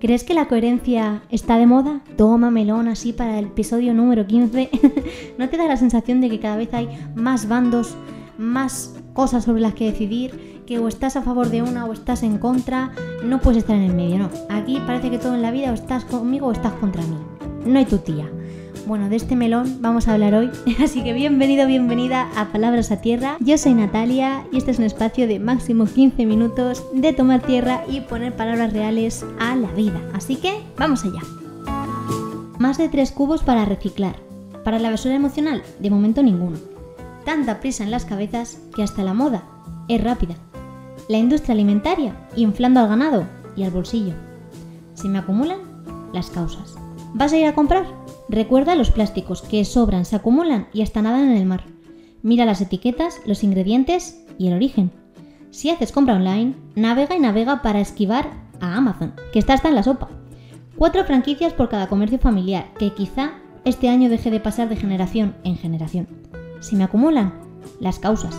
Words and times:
¿Crees 0.00 0.22
que 0.22 0.34
la 0.34 0.46
coherencia 0.46 1.22
está 1.28 1.58
de 1.58 1.66
moda? 1.66 2.02
Toma 2.16 2.52
melón 2.52 2.86
así 2.86 3.12
para 3.12 3.38
el 3.38 3.46
episodio 3.46 3.94
número 3.94 4.26
15. 4.26 4.70
¿No 5.38 5.48
te 5.48 5.56
da 5.56 5.66
la 5.66 5.76
sensación 5.76 6.20
de 6.20 6.30
que 6.30 6.38
cada 6.38 6.56
vez 6.56 6.72
hay 6.72 6.88
más 7.16 7.48
bandos, 7.48 7.96
más 8.38 8.94
cosas 9.12 9.44
sobre 9.44 9.60
las 9.60 9.74
que 9.74 9.90
decidir? 9.90 10.62
Que 10.66 10.78
o 10.78 10.86
estás 10.86 11.16
a 11.16 11.22
favor 11.22 11.50
de 11.50 11.62
una 11.62 11.84
o 11.84 11.92
estás 11.92 12.22
en 12.22 12.38
contra, 12.38 12.92
no 13.24 13.40
puedes 13.40 13.58
estar 13.58 13.74
en 13.74 13.82
el 13.82 13.94
medio, 13.94 14.18
no. 14.18 14.30
Aquí 14.50 14.80
parece 14.86 15.10
que 15.10 15.18
todo 15.18 15.34
en 15.34 15.42
la 15.42 15.50
vida 15.50 15.72
o 15.72 15.74
estás 15.74 16.04
conmigo 16.04 16.46
o 16.46 16.52
estás 16.52 16.74
contra 16.74 17.02
mí. 17.02 17.18
No 17.66 17.78
hay 17.78 17.86
tu 17.86 17.98
tía. 17.98 18.30
Bueno, 18.88 19.10
de 19.10 19.16
este 19.16 19.36
melón 19.36 19.82
vamos 19.82 20.08
a 20.08 20.14
hablar 20.14 20.32
hoy, 20.32 20.50
así 20.82 21.04
que 21.04 21.12
bienvenido, 21.12 21.66
bienvenida 21.66 22.30
a 22.34 22.46
Palabras 22.46 22.90
a 22.90 23.02
Tierra. 23.02 23.36
Yo 23.38 23.58
soy 23.58 23.74
Natalia 23.74 24.46
y 24.50 24.56
este 24.56 24.70
es 24.70 24.78
un 24.78 24.86
espacio 24.86 25.26
de 25.26 25.38
máximo 25.38 25.84
15 25.84 26.24
minutos 26.24 26.82
de 26.94 27.12
tomar 27.12 27.42
tierra 27.42 27.84
y 27.86 28.00
poner 28.00 28.34
palabras 28.34 28.72
reales 28.72 29.26
a 29.38 29.54
la 29.56 29.70
vida. 29.72 30.00
Así 30.14 30.36
que 30.36 30.62
vamos 30.78 31.04
allá. 31.04 31.20
Más 32.58 32.78
de 32.78 32.88
3 32.88 33.12
cubos 33.12 33.42
para 33.42 33.66
reciclar. 33.66 34.16
Para 34.64 34.78
la 34.78 34.88
basura 34.88 35.16
emocional, 35.16 35.62
de 35.78 35.90
momento 35.90 36.22
ninguno. 36.22 36.56
Tanta 37.26 37.60
prisa 37.60 37.84
en 37.84 37.90
las 37.90 38.06
cabezas 38.06 38.58
que 38.74 38.82
hasta 38.82 39.02
la 39.02 39.12
moda 39.12 39.42
es 39.88 40.02
rápida. 40.02 40.36
La 41.10 41.18
industria 41.18 41.52
alimentaria 41.52 42.14
inflando 42.36 42.80
al 42.80 42.88
ganado 42.88 43.26
y 43.54 43.64
al 43.64 43.70
bolsillo. 43.70 44.14
Se 44.94 45.08
me 45.08 45.18
acumulan 45.18 45.58
las 46.14 46.30
causas. 46.30 46.74
¿Vas 47.12 47.34
a 47.34 47.36
ir 47.36 47.46
a 47.46 47.54
comprar? 47.54 47.84
Recuerda 48.28 48.74
los 48.74 48.90
plásticos 48.90 49.42
que 49.42 49.64
sobran, 49.64 50.04
se 50.04 50.16
acumulan 50.16 50.68
y 50.72 50.82
hasta 50.82 51.00
nadan 51.00 51.30
en 51.30 51.36
el 51.36 51.46
mar. 51.46 51.64
Mira 52.22 52.44
las 52.44 52.60
etiquetas, 52.60 53.20
los 53.24 53.42
ingredientes 53.42 54.24
y 54.38 54.48
el 54.48 54.54
origen. 54.54 54.90
Si 55.50 55.70
haces 55.70 55.92
compra 55.92 56.16
online, 56.16 56.54
navega 56.74 57.16
y 57.16 57.20
navega 57.20 57.62
para 57.62 57.80
esquivar 57.80 58.30
a 58.60 58.76
Amazon, 58.76 59.14
que 59.32 59.38
está 59.38 59.54
hasta 59.54 59.68
en 59.68 59.74
la 59.74 59.82
sopa. 59.82 60.10
Cuatro 60.76 61.04
franquicias 61.04 61.54
por 61.54 61.68
cada 61.68 61.88
comercio 61.88 62.18
familiar, 62.18 62.72
que 62.78 62.92
quizá 62.92 63.32
este 63.64 63.88
año 63.88 64.10
deje 64.10 64.30
de 64.30 64.40
pasar 64.40 64.68
de 64.68 64.76
generación 64.76 65.34
en 65.44 65.56
generación. 65.56 66.06
Se 66.60 66.76
me 66.76 66.84
acumulan 66.84 67.32
las 67.80 67.98
causas. 67.98 68.38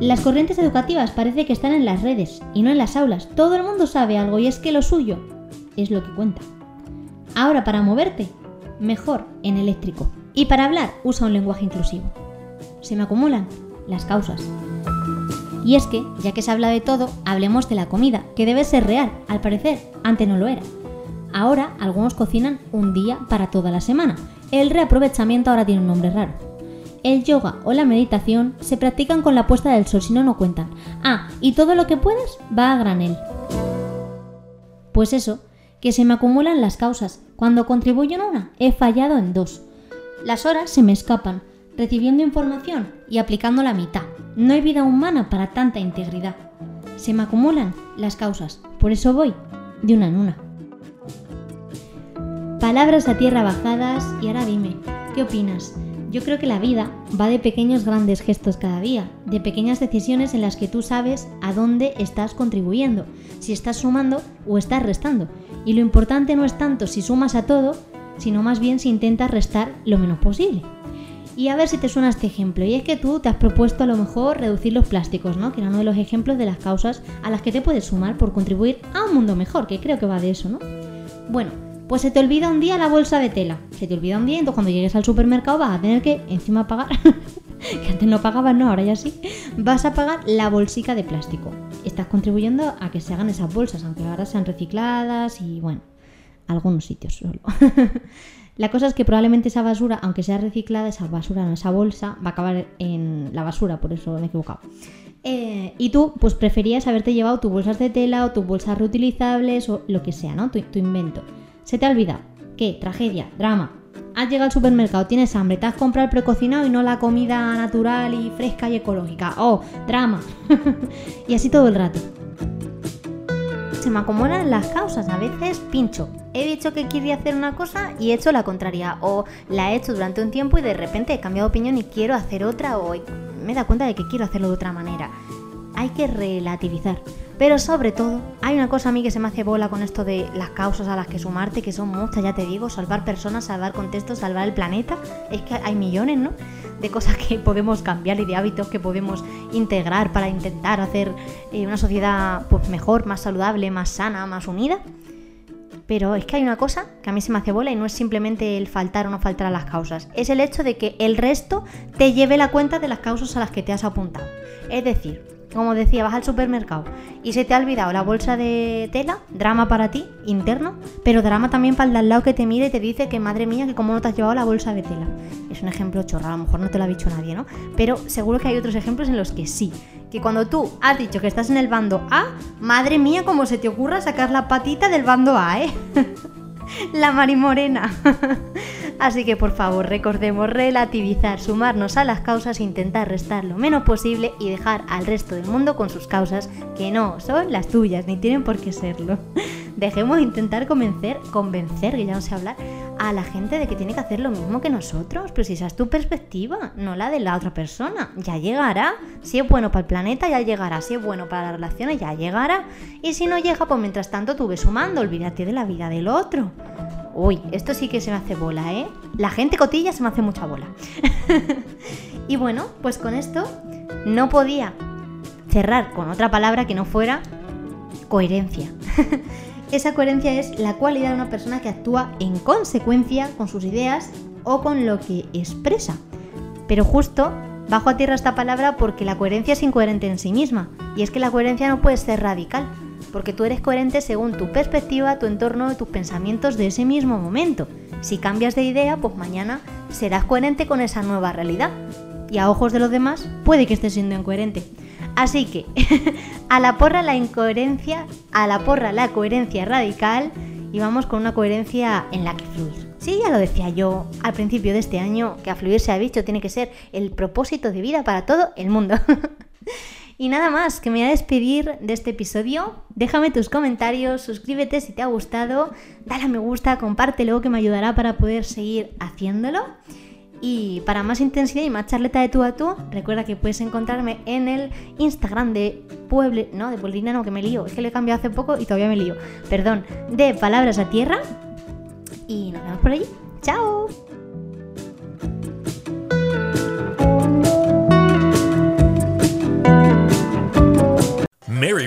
Las 0.00 0.20
corrientes 0.20 0.58
educativas 0.58 1.10
parece 1.10 1.46
que 1.46 1.52
están 1.52 1.72
en 1.72 1.84
las 1.84 2.02
redes 2.02 2.42
y 2.54 2.62
no 2.62 2.70
en 2.70 2.78
las 2.78 2.96
aulas. 2.96 3.28
Todo 3.36 3.56
el 3.56 3.62
mundo 3.62 3.86
sabe 3.86 4.18
algo 4.18 4.38
y 4.38 4.46
es 4.46 4.58
que 4.58 4.72
lo 4.72 4.82
suyo 4.82 5.18
es 5.76 5.90
lo 5.90 6.02
que 6.02 6.14
cuenta. 6.14 6.40
Ahora 7.34 7.64
para 7.64 7.82
moverte, 7.82 8.28
mejor 8.80 9.26
en 9.42 9.56
eléctrico. 9.56 10.08
Y 10.34 10.46
para 10.46 10.64
hablar, 10.64 10.90
usa 11.04 11.26
un 11.26 11.32
lenguaje 11.32 11.64
inclusivo. 11.64 12.04
Se 12.80 12.96
me 12.96 13.02
acumulan 13.02 13.46
las 13.86 14.04
causas. 14.04 14.42
Y 15.64 15.76
es 15.76 15.86
que, 15.86 16.04
ya 16.20 16.32
que 16.32 16.42
se 16.42 16.50
habla 16.50 16.68
de 16.68 16.80
todo, 16.80 17.08
hablemos 17.24 17.68
de 17.68 17.74
la 17.74 17.86
comida, 17.86 18.24
que 18.36 18.46
debe 18.46 18.64
ser 18.64 18.86
real, 18.86 19.10
al 19.28 19.40
parecer, 19.40 19.78
antes 20.02 20.28
no 20.28 20.36
lo 20.36 20.46
era. 20.46 20.62
Ahora, 21.32 21.74
algunos 21.80 22.14
cocinan 22.14 22.60
un 22.70 22.92
día 22.94 23.18
para 23.28 23.50
toda 23.50 23.70
la 23.70 23.80
semana. 23.80 24.16
El 24.50 24.70
reaprovechamiento 24.70 25.50
ahora 25.50 25.66
tiene 25.66 25.80
un 25.80 25.88
nombre 25.88 26.10
raro. 26.10 26.32
El 27.02 27.24
yoga 27.24 27.56
o 27.64 27.72
la 27.72 27.84
meditación 27.84 28.54
se 28.60 28.76
practican 28.76 29.20
con 29.20 29.34
la 29.34 29.46
puesta 29.46 29.72
del 29.72 29.86
sol, 29.86 30.00
si 30.00 30.12
no, 30.12 30.22
no 30.22 30.36
cuentan. 30.36 30.70
Ah, 31.02 31.28
y 31.40 31.52
todo 31.52 31.74
lo 31.74 31.86
que 31.86 31.96
puedes 31.96 32.38
va 32.56 32.72
a 32.72 32.78
granel. 32.78 33.16
Pues 34.92 35.12
eso, 35.12 35.40
que 35.80 35.92
se 35.92 36.04
me 36.04 36.14
acumulan 36.14 36.60
las 36.60 36.76
causas. 36.76 37.23
Cuando 37.36 37.66
contribuyo 37.66 38.16
en 38.16 38.22
una, 38.22 38.50
he 38.58 38.72
fallado 38.72 39.18
en 39.18 39.32
dos. 39.32 39.62
Las 40.24 40.46
horas 40.46 40.70
se 40.70 40.82
me 40.82 40.92
escapan, 40.92 41.42
recibiendo 41.76 42.22
información 42.22 42.92
y 43.08 43.18
aplicando 43.18 43.62
la 43.62 43.74
mitad. 43.74 44.02
No 44.36 44.54
hay 44.54 44.60
vida 44.60 44.84
humana 44.84 45.28
para 45.30 45.52
tanta 45.52 45.80
integridad. 45.80 46.36
Se 46.96 47.12
me 47.12 47.24
acumulan 47.24 47.74
las 47.96 48.14
causas, 48.14 48.60
por 48.78 48.92
eso 48.92 49.12
voy 49.12 49.34
de 49.82 49.94
una 49.94 50.06
en 50.06 50.16
una. 50.16 50.36
Palabras 52.60 53.08
a 53.08 53.18
tierra 53.18 53.42
bajadas 53.42 54.04
y 54.22 54.28
ahora 54.28 54.46
dime, 54.46 54.76
¿qué 55.14 55.22
opinas? 55.22 55.74
Yo 56.12 56.22
creo 56.22 56.38
que 56.38 56.46
la 56.46 56.60
vida 56.60 56.92
va 57.20 57.26
de 57.26 57.40
pequeños 57.40 57.84
grandes 57.84 58.20
gestos 58.20 58.56
cada 58.56 58.80
día, 58.80 59.10
de 59.26 59.40
pequeñas 59.40 59.80
decisiones 59.80 60.32
en 60.32 60.42
las 60.42 60.54
que 60.54 60.68
tú 60.68 60.80
sabes 60.80 61.26
a 61.42 61.52
dónde 61.52 61.94
estás 61.98 62.34
contribuyendo, 62.34 63.04
si 63.40 63.52
estás 63.52 63.78
sumando 63.78 64.22
o 64.46 64.56
estás 64.56 64.84
restando. 64.84 65.26
Y 65.64 65.72
lo 65.72 65.80
importante 65.80 66.36
no 66.36 66.44
es 66.44 66.56
tanto 66.58 66.86
si 66.86 67.02
sumas 67.02 67.34
a 67.34 67.46
todo, 67.46 67.76
sino 68.18 68.42
más 68.42 68.60
bien 68.60 68.78
si 68.78 68.88
intentas 68.88 69.30
restar 69.30 69.72
lo 69.84 69.98
menos 69.98 70.18
posible. 70.18 70.62
Y 71.36 71.48
a 71.48 71.56
ver 71.56 71.68
si 71.68 71.78
te 71.78 71.88
suena 71.88 72.10
este 72.10 72.26
ejemplo. 72.26 72.64
Y 72.64 72.74
es 72.74 72.82
que 72.82 72.96
tú 72.96 73.18
te 73.18 73.28
has 73.28 73.36
propuesto 73.36 73.84
a 73.84 73.86
lo 73.86 73.96
mejor 73.96 74.38
reducir 74.38 74.72
los 74.72 74.86
plásticos, 74.86 75.36
¿no? 75.36 75.52
Que 75.52 75.60
era 75.60 75.70
uno 75.70 75.78
de 75.78 75.84
los 75.84 75.96
ejemplos 75.96 76.38
de 76.38 76.46
las 76.46 76.58
causas 76.58 77.02
a 77.22 77.30
las 77.30 77.42
que 77.42 77.50
te 77.50 77.60
puedes 77.60 77.86
sumar 77.86 78.16
por 78.16 78.32
contribuir 78.32 78.78
a 78.94 79.04
un 79.04 79.14
mundo 79.14 79.34
mejor, 79.34 79.66
que 79.66 79.80
creo 79.80 79.98
que 79.98 80.06
va 80.06 80.20
de 80.20 80.30
eso, 80.30 80.48
¿no? 80.48 80.58
Bueno, 81.28 81.50
pues 81.88 82.02
se 82.02 82.10
te 82.10 82.20
olvida 82.20 82.50
un 82.50 82.60
día 82.60 82.78
la 82.78 82.88
bolsa 82.88 83.18
de 83.18 83.30
tela. 83.30 83.58
Se 83.72 83.86
te 83.86 83.94
olvida 83.94 84.18
un 84.18 84.26
día, 84.26 84.38
entonces 84.38 84.54
cuando 84.54 84.70
llegues 84.70 84.94
al 84.94 85.04
supermercado 85.04 85.58
vas 85.58 85.78
a 85.78 85.80
tener 85.80 86.02
que 86.02 86.20
encima 86.28 86.66
pagar, 86.68 86.88
que 87.82 87.92
antes 87.92 88.08
no 88.08 88.20
pagabas, 88.20 88.54
no, 88.54 88.68
ahora 88.68 88.82
ya 88.82 88.96
sí, 88.96 89.20
vas 89.56 89.84
a 89.84 89.94
pagar 89.94 90.20
la 90.26 90.48
bolsica 90.50 90.94
de 90.94 91.04
plástico. 91.04 91.50
Estás 91.84 92.06
contribuyendo 92.06 92.74
a 92.80 92.90
que 92.90 93.00
se 93.00 93.14
hagan 93.14 93.30
esas 93.30 93.52
bolsas, 93.52 93.84
aunque 93.84 94.04
ahora 94.04 94.26
sean 94.26 94.44
recicladas 94.44 95.40
y 95.40 95.60
bueno, 95.60 95.80
algunos 96.46 96.84
sitios 96.84 97.14
solo. 97.16 97.40
la 98.56 98.70
cosa 98.70 98.86
es 98.86 98.94
que 98.94 99.04
probablemente 99.04 99.48
esa 99.48 99.62
basura, 99.62 99.98
aunque 100.02 100.22
sea 100.22 100.38
reciclada, 100.38 100.88
esa 100.88 101.06
basura, 101.06 101.44
no, 101.44 101.54
esa 101.54 101.70
bolsa, 101.70 102.16
va 102.24 102.30
a 102.30 102.32
acabar 102.32 102.66
en 102.78 103.30
la 103.32 103.42
basura, 103.42 103.80
por 103.80 103.92
eso 103.92 104.14
me 104.14 104.22
he 104.22 104.26
equivocado. 104.26 104.60
Eh, 105.22 105.74
y 105.78 105.88
tú, 105.88 106.12
pues 106.20 106.34
preferías 106.34 106.86
haberte 106.86 107.14
llevado 107.14 107.40
tus 107.40 107.50
bolsas 107.50 107.78
de 107.78 107.88
tela 107.88 108.26
o 108.26 108.32
tus 108.32 108.46
bolsas 108.46 108.76
reutilizables 108.76 109.70
o 109.70 109.82
lo 109.88 110.02
que 110.02 110.12
sea, 110.12 110.34
¿no? 110.34 110.50
Tu, 110.50 110.60
tu 110.60 110.78
invento. 110.78 111.22
Se 111.62 111.78
te 111.78 111.86
ha 111.86 111.90
olvidado. 111.90 112.20
¿Qué? 112.58 112.76
Tragedia, 112.78 113.30
drama. 113.38 113.83
Has 114.14 114.28
llegado 114.28 114.46
al 114.46 114.52
supermercado, 114.52 115.06
tienes 115.06 115.34
hambre, 115.34 115.56
te 115.56 115.66
has 115.66 115.74
comprado 115.74 116.04
el 116.04 116.10
precocinado 116.10 116.66
y 116.66 116.70
no 116.70 116.82
la 116.82 116.98
comida 116.98 117.54
natural 117.54 118.14
y 118.14 118.30
fresca 118.36 118.68
y 118.68 118.76
ecológica. 118.76 119.34
¡Oh! 119.38 119.60
Drama. 119.86 120.20
y 121.28 121.34
así 121.34 121.50
todo 121.50 121.66
el 121.68 121.74
rato. 121.74 121.98
Se 123.80 123.90
me 123.90 123.98
acumulan 123.98 124.50
las 124.50 124.68
causas, 124.68 125.08
a 125.08 125.18
veces 125.18 125.58
pincho. 125.70 126.08
He 126.32 126.46
dicho 126.46 126.72
que 126.72 126.88
quería 126.88 127.16
hacer 127.16 127.34
una 127.34 127.54
cosa 127.54 127.92
y 127.98 128.10
he 128.10 128.14
hecho 128.14 128.32
la 128.32 128.42
contraria. 128.44 128.98
O 129.00 129.24
la 129.48 129.72
he 129.72 129.76
hecho 129.76 129.92
durante 129.92 130.22
un 130.22 130.30
tiempo 130.30 130.58
y 130.58 130.62
de 130.62 130.74
repente 130.74 131.12
he 131.12 131.20
cambiado 131.20 131.48
de 131.48 131.50
opinión 131.50 131.76
y 131.76 131.82
quiero 131.82 132.14
hacer 132.14 132.44
otra 132.44 132.78
o 132.78 132.94
me 133.44 133.52
he 133.52 133.54
dado 133.54 133.66
cuenta 133.66 133.84
de 133.84 133.94
que 133.94 134.06
quiero 134.08 134.24
hacerlo 134.24 134.48
de 134.48 134.54
otra 134.54 134.72
manera. 134.72 135.10
Hay 135.74 135.90
que 135.90 136.06
relativizar. 136.06 137.00
Pero 137.38 137.58
sobre 137.58 137.90
todo, 137.90 138.20
hay 138.42 138.54
una 138.54 138.68
cosa 138.68 138.90
a 138.90 138.92
mí 138.92 139.02
que 139.02 139.10
se 139.10 139.18
me 139.18 139.26
hace 139.26 139.42
bola 139.42 139.68
con 139.68 139.82
esto 139.82 140.04
de 140.04 140.28
las 140.34 140.50
causas 140.50 140.86
a 140.86 140.94
las 140.94 141.08
que 141.08 141.18
sumarte, 141.18 141.62
que 141.62 141.72
son 141.72 141.88
muchas, 141.88 142.22
ya 142.22 142.34
te 142.34 142.46
digo, 142.46 142.70
salvar 142.70 143.04
personas, 143.04 143.46
salvar 143.46 143.72
contextos, 143.72 144.20
salvar 144.20 144.46
el 144.46 144.54
planeta. 144.54 144.98
Es 145.32 145.42
que 145.42 145.54
hay 145.54 145.74
millones, 145.74 146.18
¿no? 146.18 146.32
De 146.80 146.90
cosas 146.90 147.16
que 147.16 147.38
podemos 147.38 147.82
cambiar 147.82 148.20
y 148.20 148.24
de 148.24 148.36
hábitos 148.36 148.68
que 148.68 148.78
podemos 148.78 149.24
integrar 149.52 150.12
para 150.12 150.28
intentar 150.28 150.80
hacer 150.80 151.12
eh, 151.52 151.66
una 151.66 151.76
sociedad 151.76 152.46
pues, 152.48 152.68
mejor, 152.68 153.06
más 153.06 153.22
saludable, 153.22 153.68
más 153.70 153.88
sana, 153.88 154.26
más 154.26 154.46
unida. 154.46 154.78
Pero 155.86 156.14
es 156.14 156.24
que 156.24 156.36
hay 156.36 156.42
una 156.42 156.56
cosa 156.56 156.86
que 157.02 157.10
a 157.10 157.12
mí 157.12 157.20
se 157.20 157.32
me 157.32 157.38
hace 157.38 157.52
bola 157.52 157.70
y 157.70 157.76
no 157.76 157.84
es 157.84 157.92
simplemente 157.92 158.56
el 158.56 158.68
faltar 158.68 159.06
o 159.06 159.10
no 159.10 159.18
faltar 159.18 159.48
a 159.48 159.50
las 159.50 159.64
causas. 159.64 160.08
Es 160.14 160.30
el 160.30 160.40
hecho 160.40 160.62
de 160.62 160.78
que 160.78 160.94
el 160.98 161.16
resto 161.16 161.64
te 161.98 162.12
lleve 162.12 162.36
la 162.38 162.50
cuenta 162.52 162.78
de 162.78 162.88
las 162.88 163.00
causas 163.00 163.36
a 163.36 163.40
las 163.40 163.50
que 163.50 163.62
te 163.62 163.72
has 163.72 163.84
apuntado. 163.84 164.26
Es 164.70 164.82
decir, 164.82 165.33
como 165.54 165.74
decía, 165.74 166.04
vas 166.04 166.14
al 166.14 166.24
supermercado 166.24 166.84
y 167.22 167.32
se 167.32 167.44
te 167.44 167.54
ha 167.54 167.58
olvidado 167.58 167.92
la 167.92 168.02
bolsa 168.02 168.36
de 168.36 168.88
tela, 168.92 169.18
drama 169.30 169.68
para 169.68 169.90
ti, 169.90 170.06
interno, 170.26 170.74
pero 171.04 171.22
drama 171.22 171.50
también 171.50 171.74
para 171.74 171.86
el 171.86 171.92
de 171.92 171.98
al 172.00 172.08
lado 172.08 172.22
que 172.22 172.34
te 172.34 172.46
mira 172.46 172.66
y 172.66 172.70
te 172.70 172.80
dice 172.80 173.08
que 173.08 173.20
madre 173.20 173.46
mía, 173.46 173.66
que 173.66 173.74
cómo 173.74 173.92
no 173.92 174.00
te 174.00 174.08
has 174.08 174.16
llevado 174.16 174.34
la 174.34 174.44
bolsa 174.44 174.74
de 174.74 174.82
tela. 174.82 175.06
Es 175.50 175.62
un 175.62 175.68
ejemplo 175.68 176.02
chorro, 176.02 176.26
a 176.26 176.30
lo 176.32 176.38
mejor 176.38 176.60
no 176.60 176.70
te 176.70 176.78
lo 176.78 176.84
ha 176.84 176.88
dicho 176.88 177.08
nadie, 177.08 177.34
¿no? 177.34 177.46
Pero 177.76 177.96
seguro 178.08 178.38
que 178.38 178.48
hay 178.48 178.56
otros 178.56 178.74
ejemplos 178.74 179.08
en 179.08 179.16
los 179.16 179.32
que 179.32 179.46
sí. 179.46 179.72
Que 180.10 180.20
cuando 180.20 180.46
tú 180.46 180.70
has 180.80 180.98
dicho 180.98 181.20
que 181.20 181.26
estás 181.26 181.50
en 181.50 181.56
el 181.56 181.68
bando 181.68 182.06
A, 182.10 182.26
madre 182.60 182.98
mía, 182.98 183.24
cómo 183.24 183.46
se 183.46 183.58
te 183.58 183.68
ocurra 183.68 184.00
sacar 184.00 184.30
la 184.30 184.48
patita 184.48 184.88
del 184.88 185.02
bando 185.02 185.36
A, 185.36 185.62
¿eh? 185.62 185.70
la 186.92 187.12
marimorena. 187.12 187.90
Así 188.98 189.24
que 189.24 189.36
por 189.36 189.52
favor 189.52 189.88
recordemos 189.88 190.48
relativizar, 190.48 191.40
sumarnos 191.40 191.96
a 191.96 192.04
las 192.04 192.20
causas, 192.20 192.60
intentar 192.60 193.08
restar 193.08 193.44
lo 193.44 193.56
menos 193.56 193.82
posible 193.82 194.32
y 194.38 194.50
dejar 194.50 194.84
al 194.88 195.06
resto 195.06 195.34
del 195.34 195.46
mundo 195.46 195.76
con 195.76 195.90
sus 195.90 196.06
causas 196.06 196.48
que 196.76 196.90
no 196.90 197.20
son 197.20 197.52
las 197.52 197.68
tuyas 197.68 198.06
ni 198.06 198.16
tienen 198.16 198.44
por 198.44 198.58
qué 198.58 198.72
serlo. 198.72 199.18
Dejemos 199.76 200.18
de 200.18 200.22
intentar 200.22 200.66
convencer, 200.66 201.18
convencer, 201.32 201.96
que 201.96 202.06
ya 202.06 202.14
no 202.14 202.20
sé 202.20 202.34
hablar, 202.34 202.56
a 202.98 203.12
la 203.12 203.24
gente 203.24 203.58
de 203.58 203.66
que 203.66 203.74
tiene 203.74 203.92
que 203.92 204.00
hacer 204.00 204.20
lo 204.20 204.30
mismo 204.30 204.60
que 204.60 204.70
nosotros. 204.70 205.32
Pero 205.32 205.44
si 205.44 205.54
esa 205.54 205.66
es 205.66 205.74
tu 205.74 205.88
perspectiva, 205.88 206.72
no 206.76 206.94
la 206.94 207.10
de 207.10 207.20
la 207.20 207.36
otra 207.36 207.52
persona. 207.52 208.10
Ya 208.16 208.38
llegará. 208.38 208.94
Si 209.22 209.38
es 209.38 209.48
bueno 209.48 209.70
para 209.70 209.80
el 209.80 209.86
planeta, 209.86 210.28
ya 210.28 210.40
llegará. 210.40 210.80
Si 210.80 210.94
es 210.94 211.02
bueno 211.02 211.28
para 211.28 211.42
las 211.42 211.52
relaciones, 211.52 211.98
ya 211.98 212.14
llegará. 212.14 212.64
Y 213.02 213.14
si 213.14 213.26
no 213.26 213.38
llega, 213.38 213.66
pues 213.66 213.80
mientras 213.80 214.10
tanto 214.10 214.36
tú 214.36 214.46
ves 214.46 214.60
sumando, 214.60 215.00
olvídate 215.00 215.44
de 215.44 215.52
la 215.52 215.64
vida 215.64 215.88
del 215.88 216.08
otro. 216.08 216.52
Uy, 217.14 217.40
esto 217.52 217.74
sí 217.74 217.88
que 217.88 218.00
se 218.00 218.10
me 218.10 218.16
hace 218.16 218.34
bola, 218.34 218.72
¿eh? 218.72 218.86
La 219.16 219.30
gente 219.30 219.56
cotilla 219.56 219.92
se 219.92 220.02
me 220.02 220.08
hace 220.08 220.20
mucha 220.20 220.46
bola. 220.46 220.66
y 222.28 222.36
bueno, 222.36 222.66
pues 222.82 222.98
con 222.98 223.14
esto 223.14 223.44
no 224.04 224.28
podía 224.28 224.72
cerrar 225.48 225.92
con 225.92 226.10
otra 226.10 226.30
palabra 226.30 226.66
que 226.66 226.74
no 226.74 226.84
fuera 226.84 227.22
coherencia. 228.08 228.72
Esa 229.72 229.94
coherencia 229.94 230.32
es 230.32 230.58
la 230.58 230.74
cualidad 230.74 231.10
de 231.10 231.14
una 231.14 231.30
persona 231.30 231.60
que 231.60 231.68
actúa 231.68 232.12
en 232.18 232.38
consecuencia 232.38 233.30
con 233.36 233.48
sus 233.48 233.64
ideas 233.64 234.10
o 234.42 234.62
con 234.62 234.84
lo 234.84 234.98
que 234.98 235.26
expresa. 235.32 235.96
Pero 236.66 236.84
justo 236.84 237.32
bajo 237.68 237.90
a 237.90 237.96
tierra 237.96 238.14
esta 238.14 238.34
palabra 238.34 238.76
porque 238.76 239.04
la 239.04 239.16
coherencia 239.16 239.52
es 239.52 239.62
incoherente 239.62 240.08
en 240.08 240.18
sí 240.18 240.32
misma. 240.32 240.68
Y 240.96 241.02
es 241.02 241.10
que 241.10 241.20
la 241.20 241.30
coherencia 241.30 241.68
no 241.68 241.80
puede 241.80 241.96
ser 241.96 242.20
radical 242.20 242.66
porque 243.12 243.32
tú 243.32 243.44
eres 243.44 243.60
coherente 243.60 244.00
según 244.00 244.32
tu 244.32 244.52
perspectiva, 244.52 245.18
tu 245.18 245.26
entorno 245.26 245.70
y 245.70 245.74
tus 245.74 245.88
pensamientos 245.88 246.56
de 246.56 246.66
ese 246.66 246.84
mismo 246.84 247.18
momento. 247.18 247.68
Si 248.00 248.18
cambias 248.18 248.54
de 248.54 248.62
idea, 248.62 248.96
pues 248.96 249.16
mañana 249.16 249.60
serás 249.90 250.24
coherente 250.24 250.66
con 250.66 250.80
esa 250.80 251.02
nueva 251.02 251.32
realidad. 251.32 251.70
Y 252.30 252.38
a 252.38 252.50
ojos 252.50 252.72
de 252.72 252.80
los 252.80 252.90
demás, 252.90 253.28
puede 253.44 253.66
que 253.66 253.74
estés 253.74 253.94
siendo 253.94 254.14
incoherente. 254.14 254.62
Así 255.16 255.44
que, 255.44 255.64
a 256.48 256.60
la 256.60 256.76
porra 256.78 257.02
la 257.02 257.14
incoherencia, 257.14 258.06
a 258.32 258.46
la 258.46 258.60
porra 258.60 258.92
la 258.92 259.08
coherencia 259.08 259.64
radical 259.64 260.32
y 260.72 260.80
vamos 260.80 261.06
con 261.06 261.20
una 261.20 261.34
coherencia 261.34 262.06
en 262.10 262.24
la 262.24 262.36
que 262.36 262.44
fluir. 262.46 262.94
Sí, 262.98 263.20
ya 263.22 263.30
lo 263.30 263.38
decía 263.38 263.68
yo 263.68 264.06
al 264.22 264.32
principio 264.32 264.72
de 264.72 264.80
este 264.80 264.98
año, 264.98 265.36
que 265.44 265.50
a 265.50 265.54
fluir 265.54 265.78
se 265.78 265.92
ha 265.92 265.98
visto 265.98 266.24
tiene 266.24 266.40
que 266.40 266.48
ser 266.48 266.72
el 266.92 267.10
propósito 267.10 267.70
de 267.70 267.80
vida 267.80 268.02
para 268.02 268.26
todo 268.26 268.48
el 268.56 268.70
mundo. 268.70 268.96
Y 270.16 270.28
nada 270.28 270.50
más, 270.50 270.80
que 270.80 270.90
me 270.90 270.98
voy 270.98 271.08
a 271.08 271.10
despedir 271.10 271.76
de 271.80 271.92
este 271.92 272.10
episodio. 272.10 272.74
Déjame 272.94 273.30
tus 273.30 273.48
comentarios, 273.48 274.22
suscríbete 274.22 274.80
si 274.80 274.92
te 274.92 275.02
ha 275.02 275.06
gustado, 275.06 275.72
dale 276.06 276.24
a 276.24 276.28
me 276.28 276.38
gusta, 276.38 276.78
compártelo 276.78 277.40
que 277.40 277.48
me 277.48 277.58
ayudará 277.58 277.94
para 277.94 278.16
poder 278.16 278.44
seguir 278.44 278.94
haciéndolo. 279.00 279.64
Y 280.40 280.82
para 280.84 281.02
más 281.02 281.20
intensidad 281.20 281.64
y 281.64 281.70
más 281.70 281.86
charleta 281.86 282.20
de 282.20 282.28
tú 282.28 282.42
a 282.42 282.54
tú, 282.54 282.74
recuerda 282.90 283.24
que 283.24 283.34
puedes 283.34 283.60
encontrarme 283.60 284.18
en 284.26 284.46
el 284.46 284.70
Instagram 284.98 285.52
de 285.52 285.82
Pueble, 286.08 286.50
no, 286.52 286.70
de 286.70 286.76
Pueblina 286.78 287.12
no, 287.12 287.24
que 287.24 287.30
me 287.30 287.42
lío, 287.42 287.66
es 287.66 287.72
que 287.72 287.80
le 287.80 287.88
he 287.88 287.92
cambiado 287.92 288.18
hace 288.18 288.30
poco 288.30 288.58
y 288.58 288.66
todavía 288.66 288.88
me 288.88 288.96
lío. 288.96 289.16
Perdón, 289.48 289.84
de 290.10 290.34
Palabras 290.34 290.78
a 290.78 290.90
Tierra. 290.90 291.18
Y 292.28 292.52
nos 292.52 292.62
vemos 292.62 292.78
por 292.80 292.90
allí. 292.92 293.04
¡Chao! 293.42 293.73